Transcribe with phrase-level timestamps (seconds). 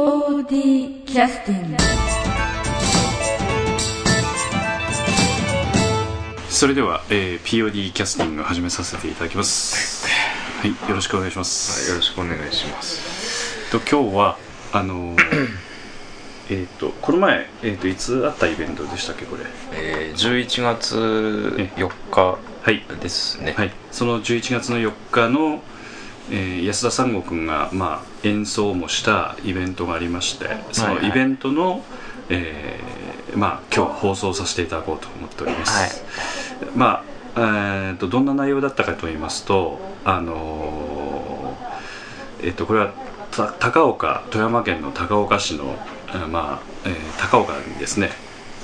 [0.00, 1.76] POD キャスティング
[6.50, 10.06] それでは、えー POD キャスティング始めさせていただきます。
[10.60, 13.70] はいよろしくお願いします、よろしくお願いします。
[13.70, 14.36] と今日は
[14.74, 15.48] あのー
[16.50, 19.44] えっとこの前、えー、といつあったイベントでしたっけこれ？
[19.72, 20.96] えー、11月
[21.78, 22.84] 4日はい。
[23.00, 23.54] ですね。
[23.56, 25.62] はい、その11月の4日の、
[26.30, 31.84] えー安田三悟君が、まあ、演奏もしたイベントがありましてそのイベントの、
[32.28, 36.04] えーまあ、今日放送させていただこうと思っております、
[36.74, 37.04] ま
[37.36, 42.92] あえー、とどんな内容だったかと言いますとあのーえっとこれは
[43.30, 45.76] た高岡富山県の高岡市の、
[46.08, 48.10] えーまあえー高岡にですね、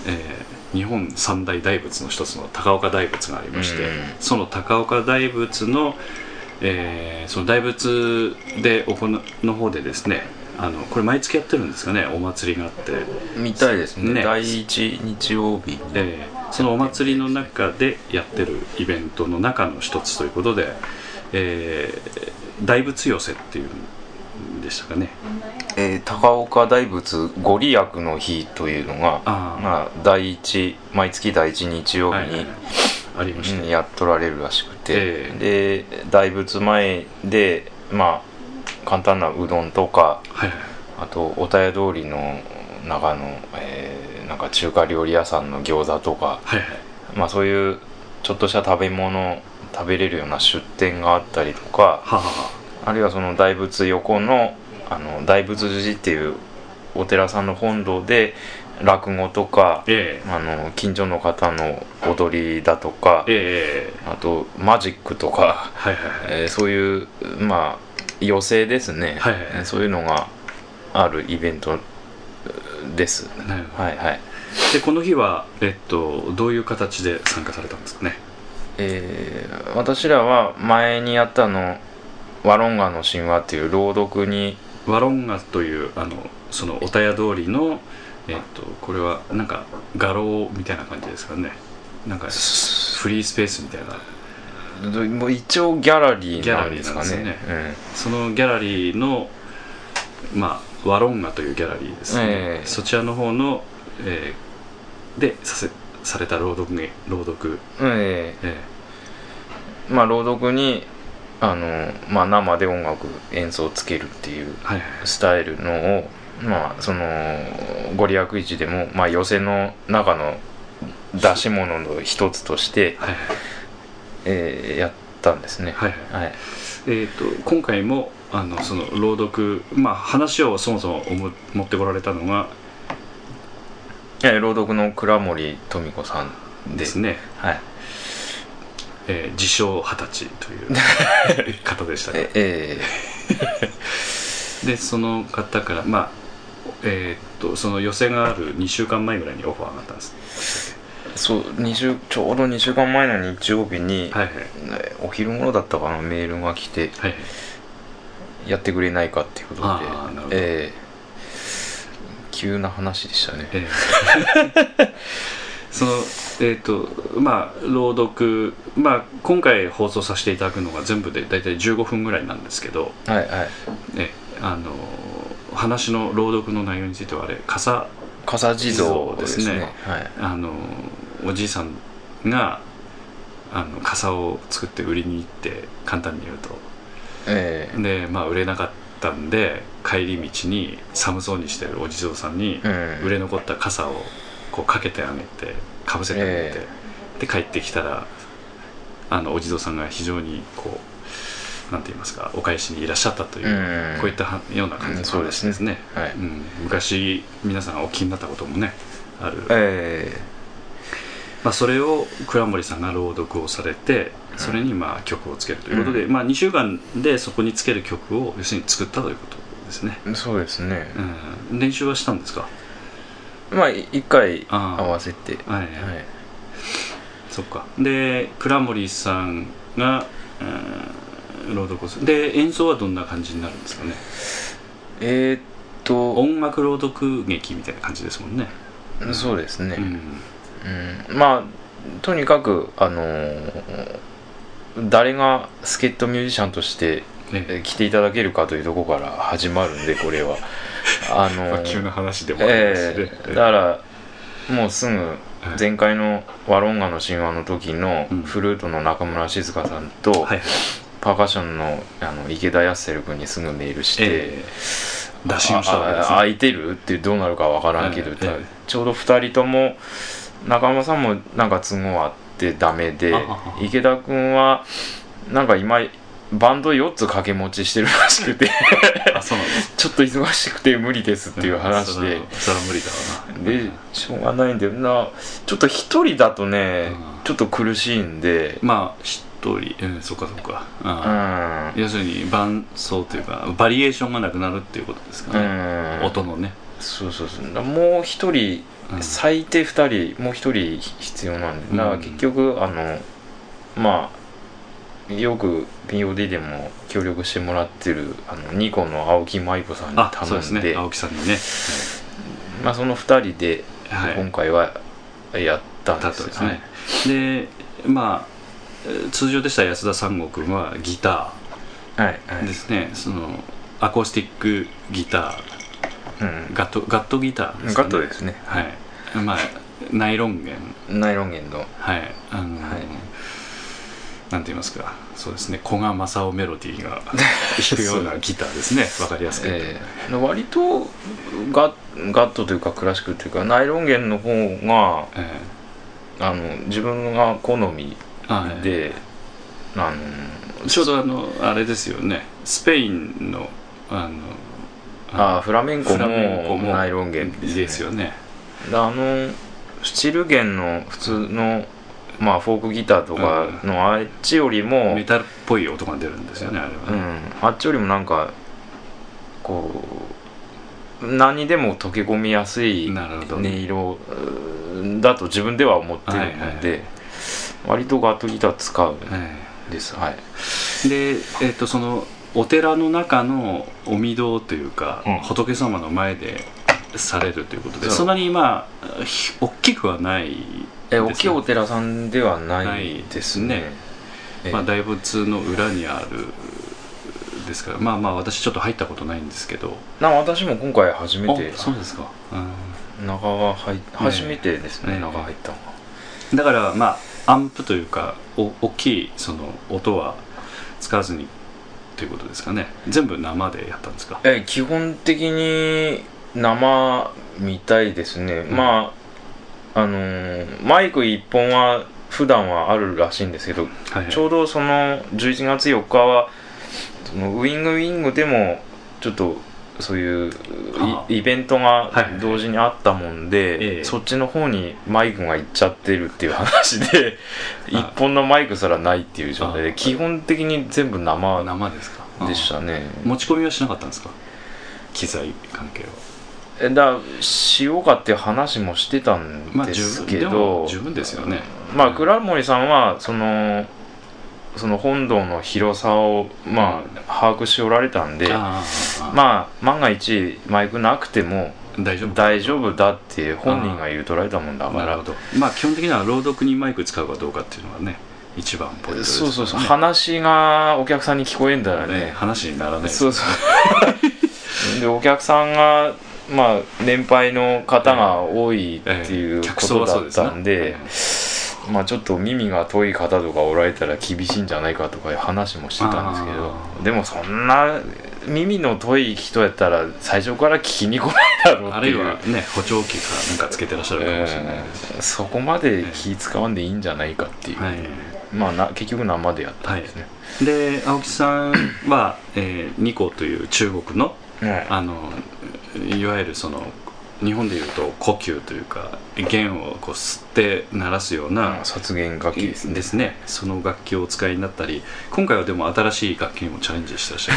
[0.06, 3.90] えー日本三大大仏の一つの高岡大仏がありまして、うん。
[4.20, 5.95] その高岡大仏の、
[6.62, 10.27] えーその大仏で行うの方でですね
[10.59, 12.93] あのこれ毎月やってるんですかねお祭りがあって、
[13.37, 14.12] みたいですね。
[14.12, 14.23] ね。
[14.23, 15.79] 第一日曜日に。
[15.95, 20.69] えーそのお祭りの中でやってるイベントの中の一つということで、
[21.32, 22.32] えー
[22.66, 23.69] 大仏寄せっていう
[24.59, 25.09] んでしたかね。
[25.79, 32.47] えー高岡大仏ご利益の日というのが、まあ、第一、毎月第一日曜日に、
[33.23, 38.23] ありました、うんやっとられるらしくて、えで、大仏前で、ま
[38.87, 40.59] あ、簡単なうどんとか、はいはい。
[41.01, 42.40] あと、おたや通りの
[42.87, 46.68] 中の、えーなんか中華料理屋さんの餃子とか、はいはい。
[47.14, 47.79] まあそういう
[48.23, 49.42] ちょっとした食べ物
[49.74, 52.02] 食べれるような出店があったりとか
[52.84, 54.57] あるいはその大仏横の
[54.90, 56.34] あの大仏寺っていう
[56.95, 58.34] お寺さんの本堂で
[58.85, 60.23] 落語とかあ、え。
[60.29, 66.43] あの近所の方の踊りだとかえええあとマジックとか、はいはいはい。
[66.43, 67.06] えーそういう
[67.41, 69.66] まあ寄席ですね、はいはいはい。
[69.66, 70.27] そういうのが
[70.93, 71.78] あるイベント
[72.97, 73.28] です。
[73.77, 74.21] はいはい。
[74.72, 78.16] でこの日は、えっと、どういう形で参加されたんですかね？
[78.78, 81.78] えー私らは前にやったの
[82.44, 84.56] 「ワロンガの神話」っていう朗読に
[84.87, 87.81] ワロンガというあのそのおたや通りの、
[88.28, 89.65] えっと、これはなんか
[89.97, 91.53] 画廊みたいな感じですかね。
[92.06, 93.99] なんかフリースペースみたいな。
[95.19, 97.09] もう一応ギャラリーなんですかね。
[97.09, 99.28] ギャラリーなんそのギャラリーの
[100.34, 102.66] まあワロンガというギャラリーですね、ええ。
[102.66, 103.62] そちらの方の、
[104.05, 104.53] えー
[105.21, 105.71] でさせ
[106.04, 108.56] された朗読に朗読、うんええ。
[109.91, 110.84] ーまあ朗読に
[111.41, 114.89] あの、まあ、生で音楽演奏をつけるっていうーはいはい。
[115.04, 116.09] スタイルのを
[116.42, 117.03] まあその
[117.97, 120.36] ご利益市でも、まあ、寄席の中の
[121.14, 123.19] 出し物の一つとして、はいはい。
[124.25, 125.72] えーやったんですね。
[125.72, 126.22] はいはい。
[126.25, 126.32] はい。
[126.86, 132.48] えー、と今回もあのその朗読まあ話をそもそもおも持ってこられたのが
[134.24, 136.30] えー朗読の倉森富子さん
[136.72, 136.78] で。
[136.78, 137.60] ですね、はい。
[139.09, 142.30] えー自称二十歳という 方でしたね。
[142.34, 142.80] え
[144.64, 146.22] え でその方からまあ
[146.84, 150.76] えーっとその寄せがある2週間前ぐらいにオファーがあったんです。
[151.16, 154.34] そう2週ちょうど2週間前の日曜日に、はいはい。
[154.34, 157.16] ねお昼頃だったかなメールが来てはいは
[158.47, 158.50] い。
[158.50, 159.62] やってくれないかっていうこと
[160.31, 160.82] でええ。
[162.31, 163.48] 急な話でしたね。
[163.53, 163.69] え
[164.78, 164.94] え。
[165.71, 165.92] その
[166.41, 166.88] えーっと
[167.21, 173.28] まあ朗読まあ今回放送させていただくのが全部で大体15分ぐらいなんですけどはいはい。
[173.97, 174.10] え
[174.41, 174.72] あの
[175.54, 177.86] 話の朗読の内容についてはあれ笠
[178.26, 179.58] 笠地蔵ですね。
[179.58, 179.72] ね。
[179.84, 180.10] はい。
[180.20, 180.52] あの
[181.24, 181.70] おじいさん
[182.24, 182.60] が
[183.52, 186.50] あの傘を作って売りに行って簡単に言うと。
[187.26, 187.82] ええ。
[187.82, 188.70] でまあ売れなかっ
[189.00, 192.72] たんで帰り道に寒そうにしてるお地蔵さんにうん
[193.04, 193.94] 売れ残った傘を
[194.50, 195.54] こうかけてあげて
[195.84, 196.66] かぶせてあげて、え。
[197.20, 198.06] で帰ってきたら
[199.10, 200.91] あのお地蔵さんが非常にこう
[201.72, 204.00] なんて言いますかお返しにいらっしゃったという、うん。
[204.00, 205.53] こういったはような感じのそうですね。
[205.53, 206.12] 話ですね、はい。
[206.12, 208.72] うん、昔皆さんがお聞きになったこともね
[209.21, 210.21] ある、え
[211.42, 219.36] まあ、それを倉森さんが朗読をされてそれにまあ曲をつけるということで、まあ、2週間でそこにつける曲を要するに作ったということ
[219.66, 220.86] ですね、えそうですね。
[221.51, 222.47] うん、練習はしたんですか？
[223.51, 225.39] まあい一回あー合わせて。
[225.47, 225.68] はい、はい。
[227.30, 227.65] そっか。
[227.78, 229.47] で倉森さん
[229.78, 230.07] が、
[230.41, 231.02] うん
[231.54, 232.06] 朗読をする。
[232.06, 233.92] で演奏はどんな感じになるんですかね？
[235.00, 235.41] えーっ
[235.84, 236.15] と。
[236.15, 238.47] 音楽朗読劇みたいな感じですもんね、
[239.12, 239.77] そうですね。
[239.78, 239.84] うん。
[241.10, 241.18] うん。
[241.18, 241.42] まあ
[242.03, 243.98] とにかくあのー
[244.89, 247.03] 誰が助っ人ミュージシャンとして
[247.62, 250.39] 来ていただけるかというところから始まるんでこれは。
[251.15, 253.10] あのまあ急な話でもありますしね。
[253.10, 253.80] ええだから
[254.48, 255.15] もうすぐ
[255.59, 258.23] 前回のワロンガの神話の時のうん。
[258.23, 260.41] フルートの中村静香さんと、はい
[261.03, 264.09] パーカッションのあの池田康輝君にすぐメールして、え
[264.39, 264.45] え。
[265.27, 268.17] 打診をしたわけですねあ空いてるってどうなるかわからんけど、ええ。
[268.23, 269.77] ええちょうど2人とも
[270.47, 273.15] 中村さんもなんか都合あってダメで
[273.61, 274.65] 池田君は
[275.31, 275.81] なんか今
[276.33, 278.49] バンド4つ掛け持ちしてるらしくて
[279.77, 283.69] ちょっと忙しくて無理ですっていう話で、それはそれは無理だわな。
[283.69, 285.09] でしょうがないんだよな。
[285.45, 286.97] ちょっと一人だとね、うん。
[287.25, 288.59] ちょっと苦しいんで。
[288.63, 289.05] まあ
[289.43, 290.65] 一人うんそっかそっか。
[290.83, 291.73] うあ。
[291.77, 291.81] ん。
[291.81, 296.05] 要するに伴奏というかバリエーションがなくなるっていうことですかうね、ん。
[296.05, 296.53] 音のね。
[296.79, 297.62] そうそうそう。
[297.65, 299.03] もう一人、うん。
[299.03, 302.99] 最低2人もう一人必要なんでだからうん結局あの
[303.77, 304.11] ま
[305.11, 310.77] あよく POD でも協力してもらってるあのニコの青木舞子さんにあそうです頼んでね。
[310.77, 311.37] 青木さんにね。
[312.65, 314.15] まあ、その2人ではい。
[314.15, 314.73] 今回は
[315.35, 317.49] やったんだですよとですね、
[317.85, 318.31] でまあえー
[319.12, 321.32] 通常でしたら安田三郷君はギタ
[321.96, 322.90] はいはい、ーですね。
[322.94, 323.38] その
[323.81, 325.34] アコースティックギタ
[326.20, 326.29] うん。
[326.29, 328.34] ーガットガットギターですか、ね、ガットですね。
[328.46, 328.67] はい。
[329.25, 329.38] まあ
[329.90, 330.56] ナイロン弦。
[330.88, 331.58] ナイロン弦の。
[331.79, 332.12] はい。
[332.31, 332.82] あのーはい。
[334.31, 334.94] なんて言いますか。
[335.14, 335.61] そうですね。
[335.62, 338.87] 古賀正夫メロディーが 弾くようなギターですね。
[339.00, 339.79] わかりやすくえ
[340.11, 340.14] え。
[340.14, 340.88] 割と
[341.52, 341.73] ガ
[342.12, 344.31] ガットというかクラシックというかナイロン弦の方
[344.62, 345.40] がえ。
[346.20, 347.96] あの自分が好み
[348.62, 348.93] で、
[349.76, 349.93] あ
[350.62, 352.23] のちょうどあのあれですよね。
[352.44, 353.49] スペインの
[353.90, 354.17] あの
[355.12, 358.12] あフラメンコももナイロン弦です,、よね。
[358.70, 359.32] であの
[359.82, 361.64] スチル弦の普通の、
[362.20, 368.32] まあ、フォークギターとかのあっちよりも、メタルっぽい音が出るんですよねあれはね、うん、あっちよりもなんか
[369.43, 369.84] こ
[371.02, 373.99] う何にでも溶け込みやすい音色
[374.73, 376.84] うんだと自分では思ってるので、
[377.67, 379.37] 割とガットギター使うえ
[379.71, 379.95] です。
[379.97, 380.17] はい。
[380.87, 385.19] えでえっとそのお寺の中のお御堂というか、うん。
[385.21, 386.45] 仏様の前で
[386.97, 388.67] されるということでそんなにま
[389.01, 390.37] あひ大きくはない
[390.91, 393.73] え大きいお寺さんではないですね。
[394.53, 396.27] まあ、大仏の裏にある
[397.47, 399.77] ですからまあまあ私ちょっと入ったことないんですけど。
[400.01, 401.53] な私も今回初めて。
[401.55, 402.09] あそうですか、
[403.01, 403.07] うん。
[403.07, 405.73] 中が入っ初めてですねええ中入ったのが。
[406.35, 410.15] だからまあアンプというかお大きいその音は
[410.81, 411.27] 使わずに
[411.97, 412.67] ということですかね。
[412.89, 414.21] 全部生でやったんですか？
[414.25, 416.03] え基本的に
[416.35, 418.57] 生みたいですね、ん。
[418.57, 418.93] ま
[419.75, 423.69] ああのーマイク1本は普段はあるらしいんですけど、は
[424.01, 424.13] いはい。
[424.13, 426.29] ちょうどその11月4日は
[427.05, 428.61] そのウィングウィングでも
[429.01, 429.37] ちょっと
[429.82, 430.32] そういう
[430.79, 431.05] あ。
[431.11, 433.84] イイベントがはいはい同時にあったもんで、ええ。
[433.84, 437.19] そっちの方にマイクが行っちゃってるっていう話で
[437.75, 437.79] あ。
[437.79, 439.64] 一本のマイクすらないっていう状態あ。
[439.64, 442.26] で基本的に全部生生ですか？
[442.26, 442.88] でしたね。
[443.05, 444.11] 持ち込みはしなかったんですか？
[444.94, 445.88] 機材関係は
[446.61, 451.40] えだしようかっていう話もしてたんまあです十分でけど、も十分ですよね。
[451.75, 453.67] まあ倉森さんはその
[454.57, 458.63] その本堂の広さをまあ把握しておられたんでま
[459.15, 462.15] あ万が一マイクなくても大丈夫。
[462.15, 464.85] 大丈夫だって本人が言うとられたもんだから。
[464.85, 465.15] なるほど。
[465.39, 467.97] まあ基本的には朗読にマイク使うかどうかっていうのはね
[468.37, 469.61] 一番ポイントですねそうそうそう。
[469.61, 472.06] 話がお客さんに聞こえんだよね。
[472.06, 472.91] ね話にならない。
[472.91, 473.23] そうそ
[474.77, 474.81] う。
[474.81, 475.94] でお客さんが
[476.31, 480.89] まあ年配の方が多いっていうええことだったんで,、客
[481.71, 487.81] まあちょっと耳が遠い方とかおられたら厳しいんじゃないかとかいう話もしてたんですけどあでもそんな
[488.27, 491.15] 耳の遠い人やったら最初から聞きに来ない
[491.45, 491.99] だろうあっていう。
[491.99, 494.57] るいはね補聴器かなんかつけてらっしゃるかもしれない。
[494.57, 497.75] です、えーそこまで気使わんでいいんじゃないかっていう、はい。
[498.33, 500.07] まあな結局生でやったんですね、
[500.43, 501.53] で青木さん
[501.89, 504.67] は、えーニコという中国のはい。
[504.69, 505.13] あの
[505.75, 506.63] いわゆるその
[507.24, 512.74] 日本でいうと呼吸というか弦をこう吸って鳴らすような、殺弦楽器ですね。
[512.74, 513.16] ですね。
[513.26, 517.30] その楽器をお使いになったり今回はでも新しい楽器にもチャレンジしてらっし。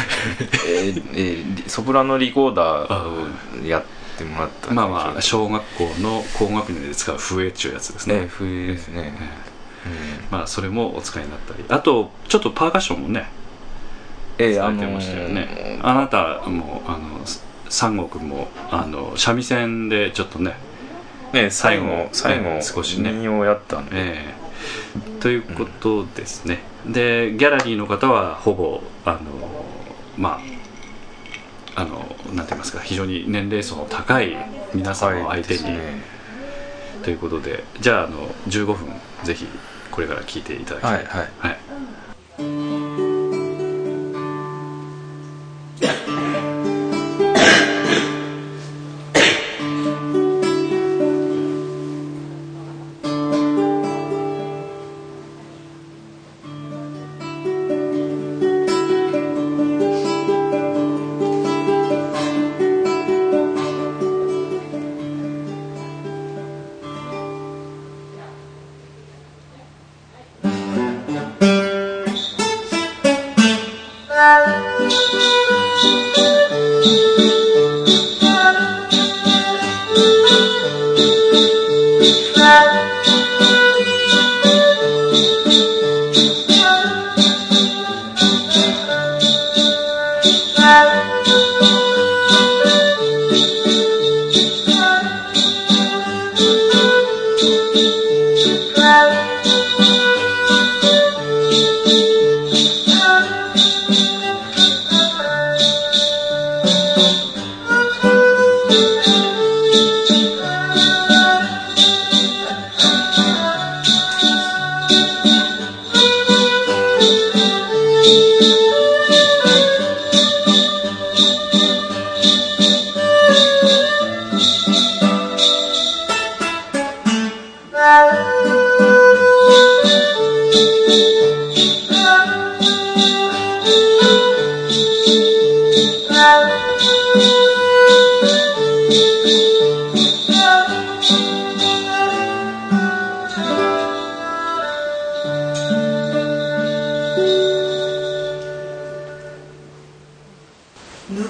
[0.68, 3.84] えーえーリソプラノリコーダーをやっ
[4.18, 9.12] てもらったまあまあ小学校の高学年で使う笛っていうやつですね、ね冬ですね、
[10.30, 11.64] まあそれもお使いになったり。
[11.68, 13.28] あとちょっとパーカッションもね
[14.38, 17.20] えされてましたよね、あなたもあの
[17.68, 20.54] 三国もあの三味線でちょっとね
[21.32, 23.12] ね最後最後少しね。
[23.12, 25.20] 民謡やったんで、ええ。
[25.20, 29.20] ということですね、でギャラリーの方はほぼあの
[30.16, 30.40] ま
[31.76, 31.98] ああの
[32.32, 34.36] なんて言いますか非常に年齢層の高い
[34.74, 35.80] 皆さんを相手に、ね、
[37.02, 38.88] ということでじゃああの15分
[39.24, 39.46] ぜひ
[39.90, 41.30] これから聞いていただきたい、はいはい。
[41.38, 41.58] はい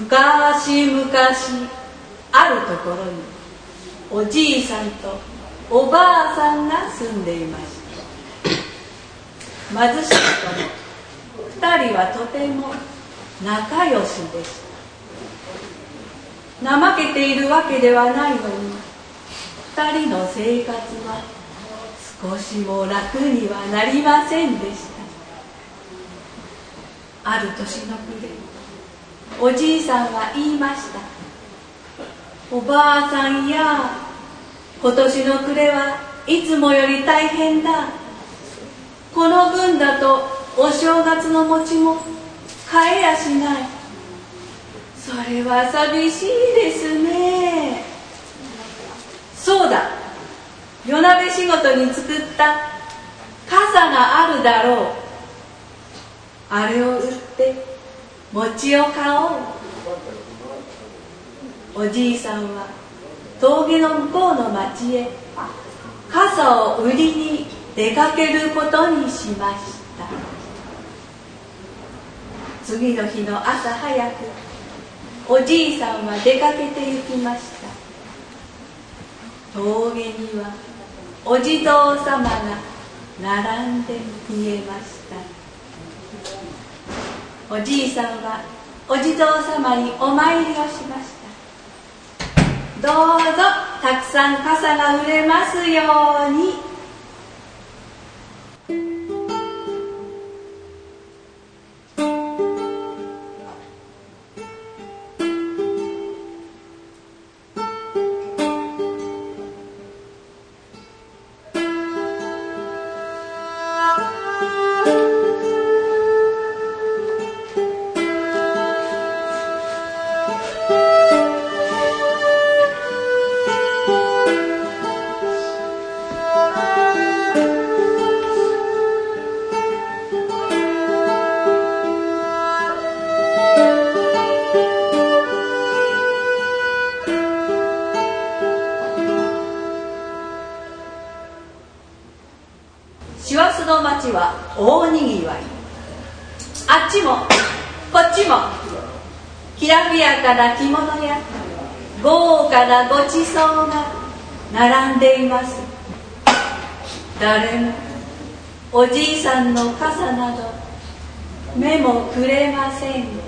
[0.09, 1.03] 昔々
[2.31, 3.11] あるところに
[4.09, 5.19] おじいさんと
[5.69, 7.65] おばあさんが住んでいまし
[9.73, 9.81] た。
[9.85, 10.69] 貧しい子の
[11.55, 12.73] 二人はとても
[13.43, 14.61] 仲良しでし
[16.63, 16.69] た。
[16.77, 18.43] 怠けているわけではないのに
[19.75, 20.71] 二人の生活
[21.05, 21.21] は
[22.21, 24.87] 少しも楽にはなりませんでし
[27.23, 27.29] た。
[27.29, 28.29] ある年の暮れ
[29.39, 30.99] おじいさんは言いました。
[32.51, 33.91] おばあさんや
[34.81, 37.89] 今年の暮れはいつもより大変だ。
[39.13, 40.27] この分だと
[40.57, 41.97] お正月の餅も
[42.67, 43.63] 買えやしない。
[44.97, 47.83] それは寂しいですね。
[49.35, 49.91] そうだ。
[50.85, 52.55] 夜鍋仕事に作った
[53.47, 54.85] 傘があるだろう。
[56.49, 57.01] あれを売っ
[57.37, 57.76] て
[58.33, 59.31] 餅を買おう。
[61.75, 62.67] おじいさんは
[63.39, 65.11] 峠の向こうの町へ
[66.09, 69.57] 傘を売りに出かけることにしまし
[69.97, 70.07] た。
[72.65, 74.15] 次の日の朝早く
[75.29, 77.67] おじいさんは出かけて行きました。
[79.53, 80.53] 峠には
[81.25, 82.57] お地蔵様が
[83.21, 85.36] 並んで見えました。
[87.49, 88.41] おじいさんは
[88.89, 92.41] お地蔵様にお参りをしました。
[92.81, 93.41] どうぞ
[93.81, 95.83] たくさん傘が売れますよ
[96.27, 96.66] うに。
[154.57, 155.55] 並んでいます。
[157.19, 157.73] 誰も
[158.71, 160.51] おじいさんの傘など
[161.55, 163.26] 目もくれません。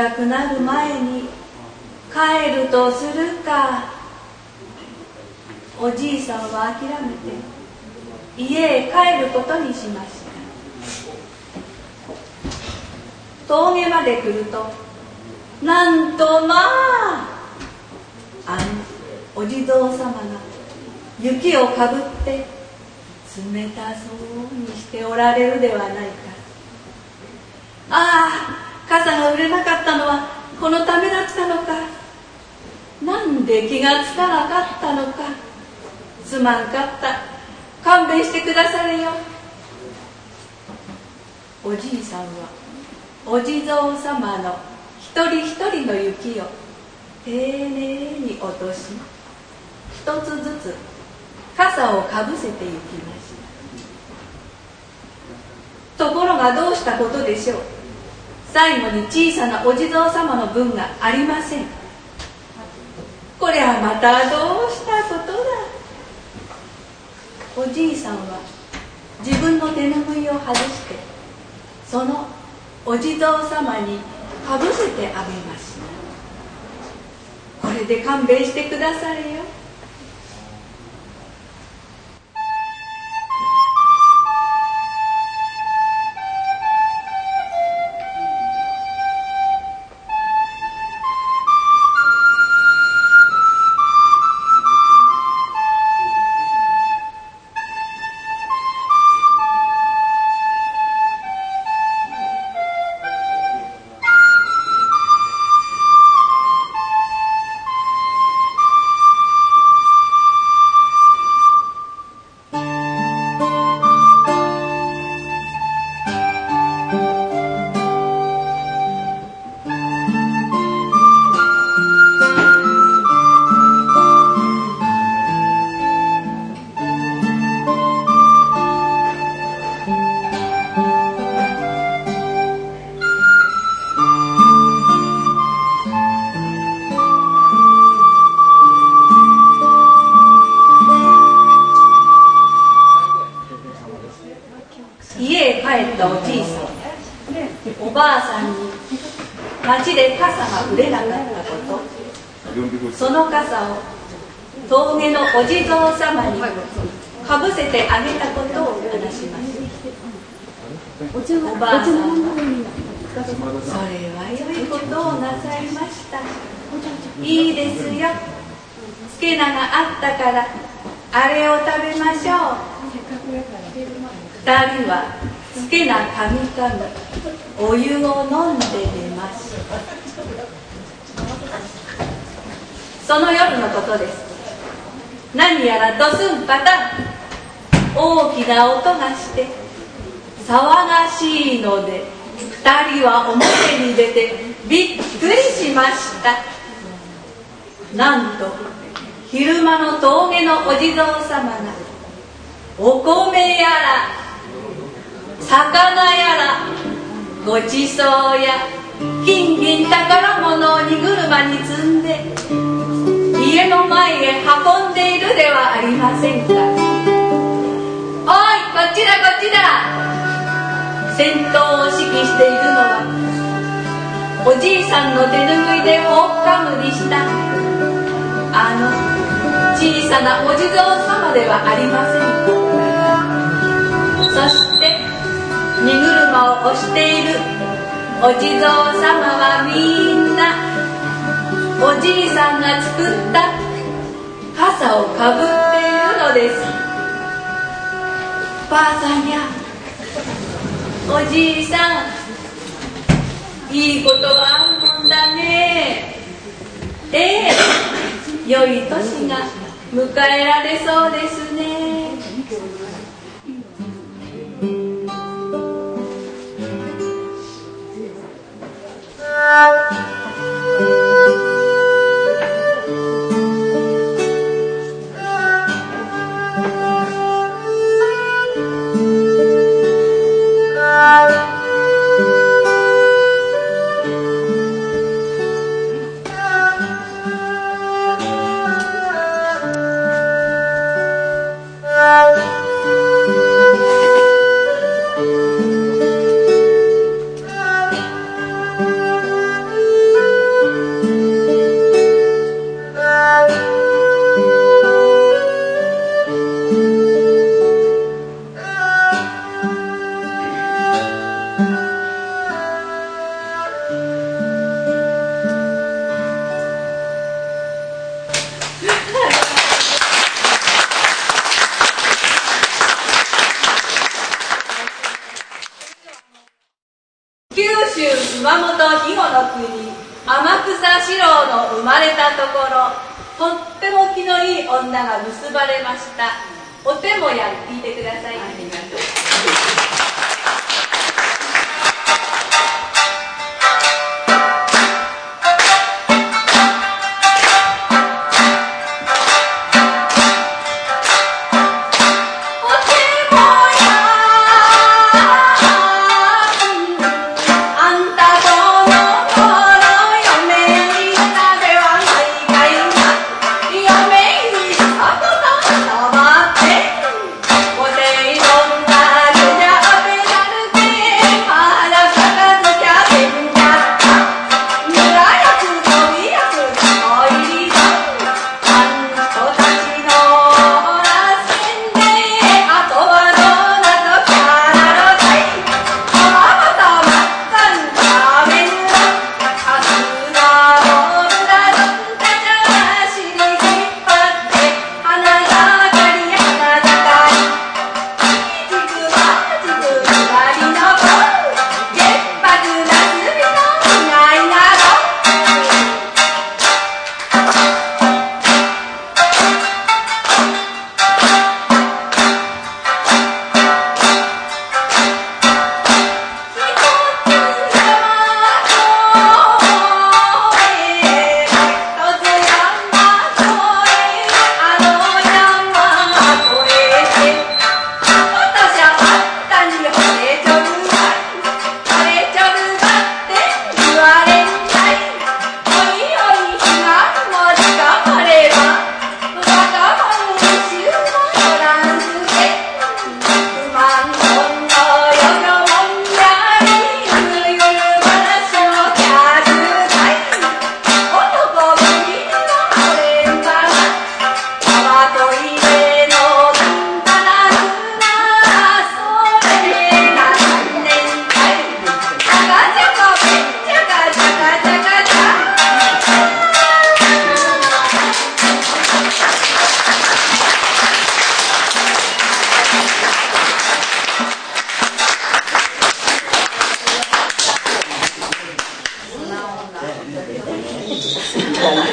[0.00, 1.28] 暗くなる前に
[2.10, 3.84] 帰るとするか
[5.78, 7.34] おじいさんは諦めて
[8.38, 10.30] 家へ帰ることにしました。
[13.46, 14.72] 峠まで来ると
[15.62, 17.28] なんとまあ
[18.46, 18.62] あの
[19.34, 20.22] お地蔵様が
[21.20, 22.46] 雪をかぶって
[23.52, 26.00] 冷たそうにしておられるではないか。
[27.90, 30.26] ああ傘が売れなかったのは
[30.60, 31.88] このためだったのか。
[33.04, 35.18] なんで気がつかなかったのか。
[36.26, 37.20] すまんかった。
[37.84, 39.12] 勘弁してくだされよ。
[41.62, 42.26] おじいさんは
[43.26, 44.58] お地蔵様の
[44.98, 46.44] 一人一人の雪を
[47.24, 48.94] 丁寧に落とし
[49.94, 50.74] 一つずつ
[51.56, 52.72] 傘をかぶせていき
[53.04, 53.34] まし
[55.98, 57.79] たところがどうしたことでしょう。
[58.52, 61.66] 最後に小さなお地蔵様の分がありません。
[63.38, 65.38] これはまたどうしたことだ？
[67.56, 68.40] おじいさんは
[69.24, 70.94] 自分の手ぬぐいを外して
[71.86, 72.26] その
[72.84, 73.98] お地蔵様に
[74.46, 75.74] かぶせてあげまし
[77.62, 77.68] た。
[77.68, 79.42] これで勘弁してくだされよ。
[169.80, 170.46] あったから
[171.12, 172.58] あれを食べましょう。
[174.44, 174.92] 二人は
[175.54, 179.78] つけ菜かみかみお湯を飲んで寝ました
[183.06, 184.30] その夜のことです。
[185.34, 186.90] 何やらドスンパタン。
[187.96, 189.46] 大きな音がして
[190.46, 192.04] 騒がしいので
[192.38, 193.44] 2人は表
[193.84, 194.32] に出て
[194.68, 196.36] びっくりしました。
[197.96, 198.46] なんと
[199.30, 201.58] 昼間の峠のお地蔵様が
[202.76, 204.08] お米やら
[205.40, 205.54] 魚
[206.16, 206.66] やら
[207.46, 208.06] ごちそう
[208.42, 208.54] や
[209.24, 212.24] 金銀宝物を荷車に積んで
[213.40, 216.52] 家の前へ運んでいるではありませんか。
[216.52, 216.56] おい
[218.74, 219.56] こっちだこっちだ。
[221.16, 223.02] 先頭を指揮しているのは
[224.44, 227.14] おじいさんの手ぬぐいでほっかむりした。
[228.52, 229.19] あの
[229.80, 230.76] 小さなお地蔵
[231.08, 232.20] 様ではありません
[234.28, 235.00] そして
[235.82, 237.40] 荷車を押している
[238.22, 239.72] お地蔵様はみ
[240.12, 240.52] んな
[241.80, 243.56] おじいさんが作った
[244.54, 246.60] 傘をかぶっているのです。
[248.70, 249.48] ばあさんや
[251.08, 252.04] おじいさ
[253.72, 256.14] んいいことはあるもんだね。
[257.12, 257.52] ええ
[258.46, 259.59] 良い年が。
[259.92, 262.10] 迎えられそうですね。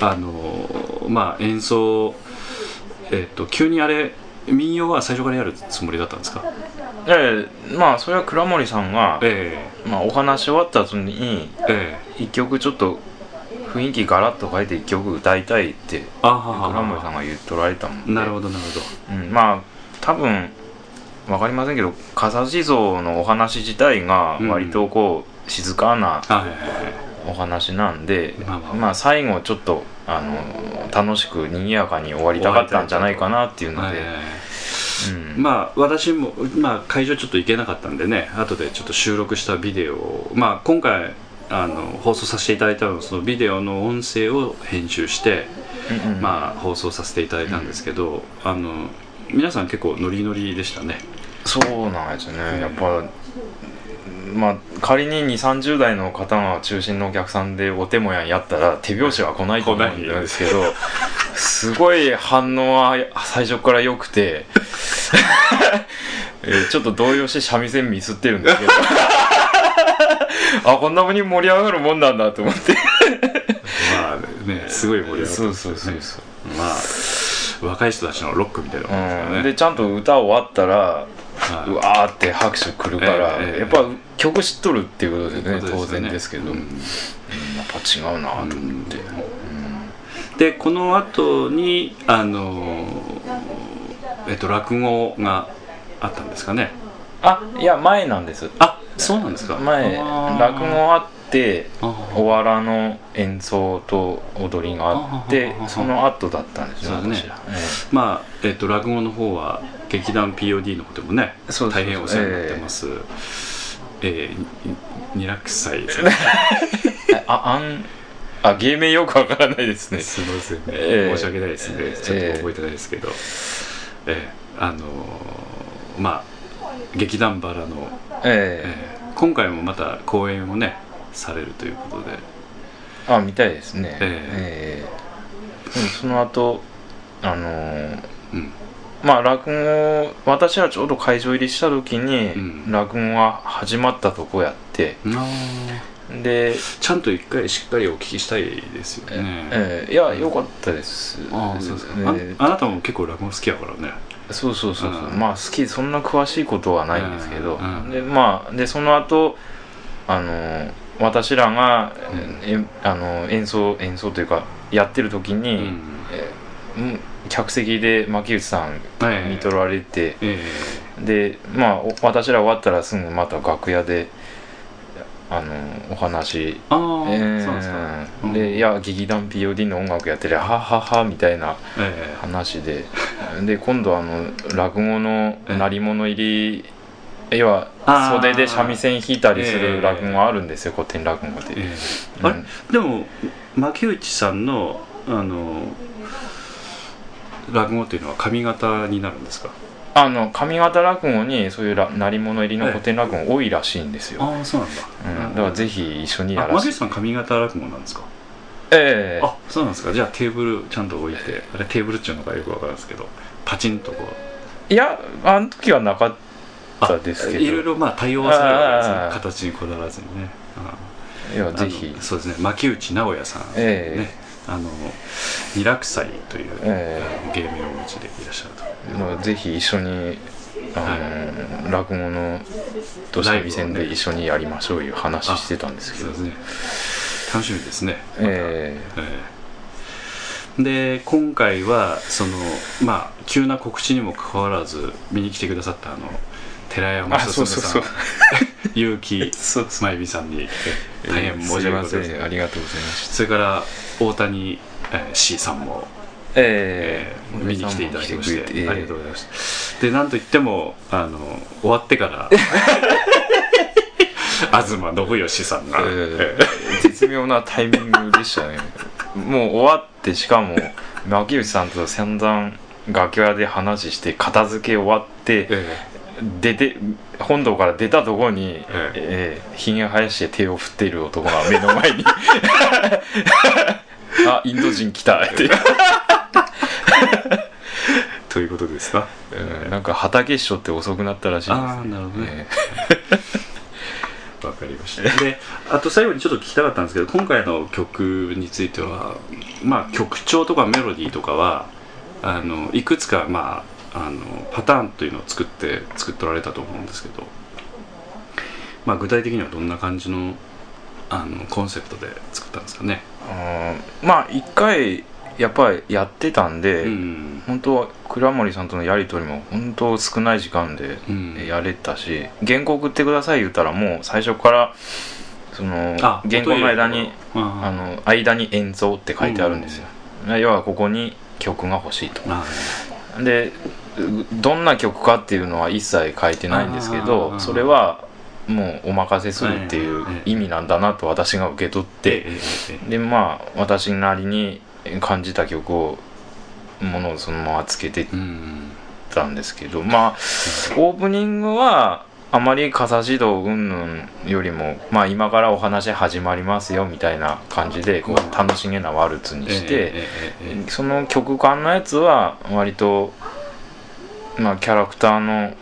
[0.00, 0.68] あの、
[1.08, 2.14] まあ、演奏、
[3.10, 4.12] えーと、急にあれ
[4.46, 6.42] 民謡は最初からやるつもりだったんですか？
[7.08, 12.98] ええまあそれは倉森さんが、えー、まあ、お話終わった後に、えー、一曲ちょっと
[13.72, 18.12] 雰囲気ガラッと変えて一曲歌いたいって倉森さんが言っとられたもんで。
[18.12, 19.60] なるほどなるほど、うん、まあ
[20.00, 20.50] 多分
[21.26, 26.22] 分かりませんけど笠地蔵のお話自体が割とこう、静かな、
[27.26, 34.02] お話なんで、まあ、まあ、最後ちょっとあの楽しく賑やかに終わりたかったんじゃないかなっていうので。
[35.36, 41.12] うん、まあ私も、まあ、会場ちょっと行けなかったんでね後でちょっと収録したビデオを、まあ、今回
[41.50, 45.46] あの放送させていただいたのそのビデオの音声を編集して、
[46.06, 48.88] うんうん、まあ、放送させていただいたんですけど、うん、あの
[49.30, 50.98] 皆さん結構ノリノリでしたね
[51.46, 52.60] そうなんですね。
[52.60, 53.02] やっぱ
[54.34, 60.74] まあ、仮に2 3 0代の方が中心のお客さんでお手もやんやったら手拍子は来ないと思うんですけど
[61.34, 64.44] すごい反応は最初から良くて
[66.42, 68.72] えー、ちょっと動揺して三味線ミスってるんですけど
[70.70, 72.72] あこんなに盛り上がるもんなんだと思って。
[72.72, 72.78] ま
[74.12, 76.56] あねすごい盛り上がる、ね、そうそうそうそう。
[76.56, 76.76] まあ
[77.62, 81.06] 若い人たちのロックみたいなもんですからね、うん、でちゃんと歌終わったら
[81.66, 83.84] うわーって拍手くるから、えー、やっぱ
[84.16, 86.66] 曲知っとるっていうことでね、ね、当然ですけど、うん、やっ
[87.68, 88.96] ぱ違うなと思って、
[90.32, 92.86] うん、でこの後にあの
[94.28, 95.48] えっと落語が
[96.00, 96.70] あったんですかね。
[97.22, 98.50] あいや前なんです。
[98.58, 99.56] あそうなんですか。
[99.58, 101.66] 前落語あっって
[102.14, 107.16] おわらの演奏と踊りがあってその後だったんですよね。
[107.90, 111.34] まあ、えーと、落語の方は劇団 POD の方でもね
[111.70, 112.98] 大変お世話になってます、えー、
[114.02, 114.46] えー、
[115.14, 115.86] 二楽祭
[117.26, 117.84] ああん
[118.42, 120.00] あ芸名よくわからないですね。
[120.00, 123.08] すみませんね、えー、申し訳ないですね、ちょっと覚えてないですけど。
[124.06, 126.24] えー、あのー、まあ
[126.94, 127.88] 劇団バラの、
[128.22, 130.76] えー、えー、今回もまた公演をね
[131.12, 132.18] されるということで。
[133.08, 133.96] あ見たいですね。
[134.00, 136.62] ええー、その後
[137.22, 138.02] あのー、
[138.34, 138.52] うん
[139.06, 144.96] まあ落語私はちょうど会場入りした時に、うん、落語が始まったとこやって、
[146.24, 149.48] でちゃんと一回しっかりお聞きしたいですよね。
[149.52, 151.20] ええー、いやよかったです。
[151.30, 153.92] あそうですねあなたも結構落語好きやからね。
[154.32, 159.36] そうそうそうそう、うん、まあ好きそんな詳しいことはないんですけど、うんうん、でまあでその後
[160.08, 161.94] あの私らが、
[162.42, 165.80] えあの演奏演奏というかやってる時に、うん。
[166.10, 168.80] え客席で牧内さん
[169.28, 174.08] 見とられて、えー、でまあ私ら終わったらすぐまた楽屋で
[175.28, 175.54] あの
[175.90, 176.60] お話。
[176.70, 176.76] あ、
[177.08, 181.56] えー、そうですか、うん、でいや劇団 POD の音楽やってりゃはははみたいな
[182.20, 182.84] 話で、え。
[183.40, 183.58] ー、で。
[183.58, 186.64] 今度あの落語の鳴り物入り、
[187.36, 187.68] 要は
[188.12, 192.44] 袖で三味線弾いたりする落語あるんですよ、古典落語で、えー、あれ？
[192.70, 193.04] でも
[193.56, 195.62] 牧内さんのあの
[197.52, 199.50] 落語っていうのは髪型になるんですか？
[199.94, 206.72] あの上方落語にそういう鳴り物入りの古典落語多いらしいんですよ、ああそうなんだ、うん、だからぜひ一緒にやらせて。
[206.72, 208.02] さん上方落語なんですか？
[208.72, 209.24] ええ。
[209.24, 209.92] ー、あそうなんですか。
[209.94, 213.08] じゃあテーブルちゃんと置いてあれテーブルっていうのかよくわかるんですけど
[213.44, 214.08] パチンとこ
[214.68, 214.72] う。
[214.72, 216.14] いやあの時はなかっ
[216.80, 217.44] たですけど。
[217.44, 220.30] いろいろまあ対応はされるわけですね形にこだわらずにね。
[221.34, 221.96] いやぜひ。
[222.00, 222.34] そうですね。
[222.40, 224.70] 牧内直哉さんね、えーあの
[225.54, 228.54] 二楽祭という、えー、芸名をお持ちでいらっしゃる
[228.92, 230.18] と、まあ、ぜひ一緒に
[230.74, 232.40] あの、はい、落語の
[233.10, 236.32] と三味線で一緒にやりましょういう話してたんですけど、ね、
[237.34, 239.02] 楽しみですね、えー、
[240.58, 242.36] えー、で今回はその
[242.84, 246.08] まあ急な告知にもかかわらず見に来てくださったあの
[246.76, 247.82] 寺山進さん
[248.74, 250.46] 結城真由美さんに
[251.08, 252.22] 大変申し訳ございません。
[252.22, 253.62] ありがとうございますそれから
[253.98, 254.58] 大谷、
[254.92, 255.88] えー、C さんも
[256.38, 259.86] えー、見に来ていただきまして、えー、ありがとうございました。
[259.86, 261.18] でなんといってもあの
[261.62, 262.28] 終わってから
[264.52, 268.58] 東信義さんが、えー、絶妙なタイミングでしたね。
[269.14, 270.56] もう終わってしかも
[271.08, 272.52] 牧内さんと散々
[272.92, 275.95] 楽屋で話して片付け終わって、えー、
[276.40, 276.76] 出て
[277.18, 282.04] 本堂から出たところに、えー、えー、ひげ生やして手を振っている男が目の前に。
[284.28, 285.24] あインド人来た。
[285.24, 285.48] って
[288.36, 289.08] ということですか、
[289.64, 292.46] うん、なんか畑師匠って遅くなったらしいです、ね、ああなるほどね、
[294.44, 295.02] わかりました。
[295.22, 299.14] であと最後にちょっと聞きたかったんですけど今回の曲については
[299.64, 301.66] まあ曲調とかメロディーとかは
[302.22, 307.22] あのいくつかまああのパターンというのを作って作っておられたと思うんですけど、
[308.84, 310.34] まあ、具体的にはどんな感じの
[311.08, 313.00] あのコンセプトで作ったんですかね？
[314.02, 315.04] まあ一回
[315.38, 320.98] やっぱりやってたんで、うん、本当は倉森さんとのやり取りも本当少ない時間で
[321.46, 324.74] やれたし、うん、原稿送ってください言ったらもう最初から
[325.52, 329.86] その原稿の間にあの間に演奏って書いてあるんですよ、
[330.26, 332.22] うん、要はここに曲が欲しいと
[333.24, 333.52] で
[334.32, 338.04] どんな曲かっていうのは一切書いてないんですけどそれは
[338.46, 342.26] もうお任せするっていう意味なんだなと私が受け取って
[342.88, 344.60] でまあ私なりに
[345.00, 345.98] 感じた曲を
[346.80, 348.06] ものをそのままつけて
[349.14, 350.16] たんですけどまあ
[350.76, 359.94] オープニングはあまり傘指導云々よりも、まあ、今からお話始まりますよみたいな感じでこう楽しげなワルツにして
[360.68, 363.12] その曲間のやつは割と、
[364.38, 365.54] まあ、キャラクターの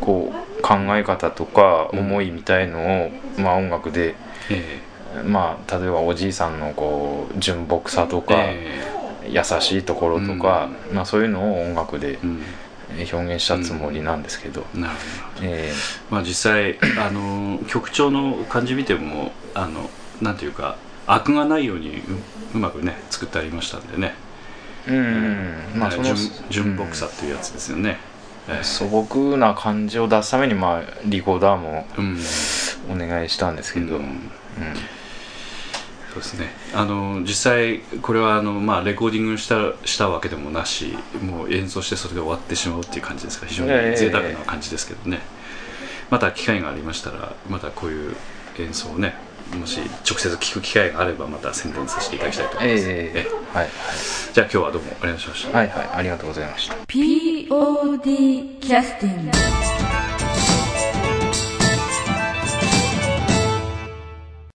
[0.00, 3.10] こう考え方とか思いみたいのを、
[3.40, 4.16] まあ、音楽で、
[4.50, 12.18] えー、まあ、例えばおじいさんのこう純朴さとか、えー、優しいところとか、うん、まあ、そういうのを音楽で
[12.90, 14.94] 表現したつもりなんですけど、うん、なる
[15.34, 22.02] ほど、えー、まあ、実際あの曲調の感じ見てもあのなんていうかアクがないように
[22.54, 24.14] うまくね作ってありましたんでね。
[24.86, 26.14] うん、まあ、その
[26.48, 27.98] 純朴さっていうやつですよね、
[28.62, 31.86] 素朴な感じを出すためにまあリコーダーも
[32.90, 34.30] お願いしたんですけど、うん、
[36.12, 36.50] そうですね。
[36.74, 43.46] あの実際これはあの、まあ、レコーディングしたしたわけでもなしもう演奏してそれで終わってしまうっていう感じですか。
[43.46, 45.20] ら非常に贅沢な感じですけどね、
[46.10, 48.16] また機会がありましたらまたこういう
[48.58, 49.14] 演奏をね
[49.56, 53.68] もし直接聞く機会があればまた宣伝させていただきたいと思います、えー、はい、はい、
[54.32, 55.58] じゃあ今日はどうもありがとうございました。
[55.58, 55.88] はいはい。
[55.94, 56.74] ありがとうございました。
[56.86, 60.17] POD キャスティング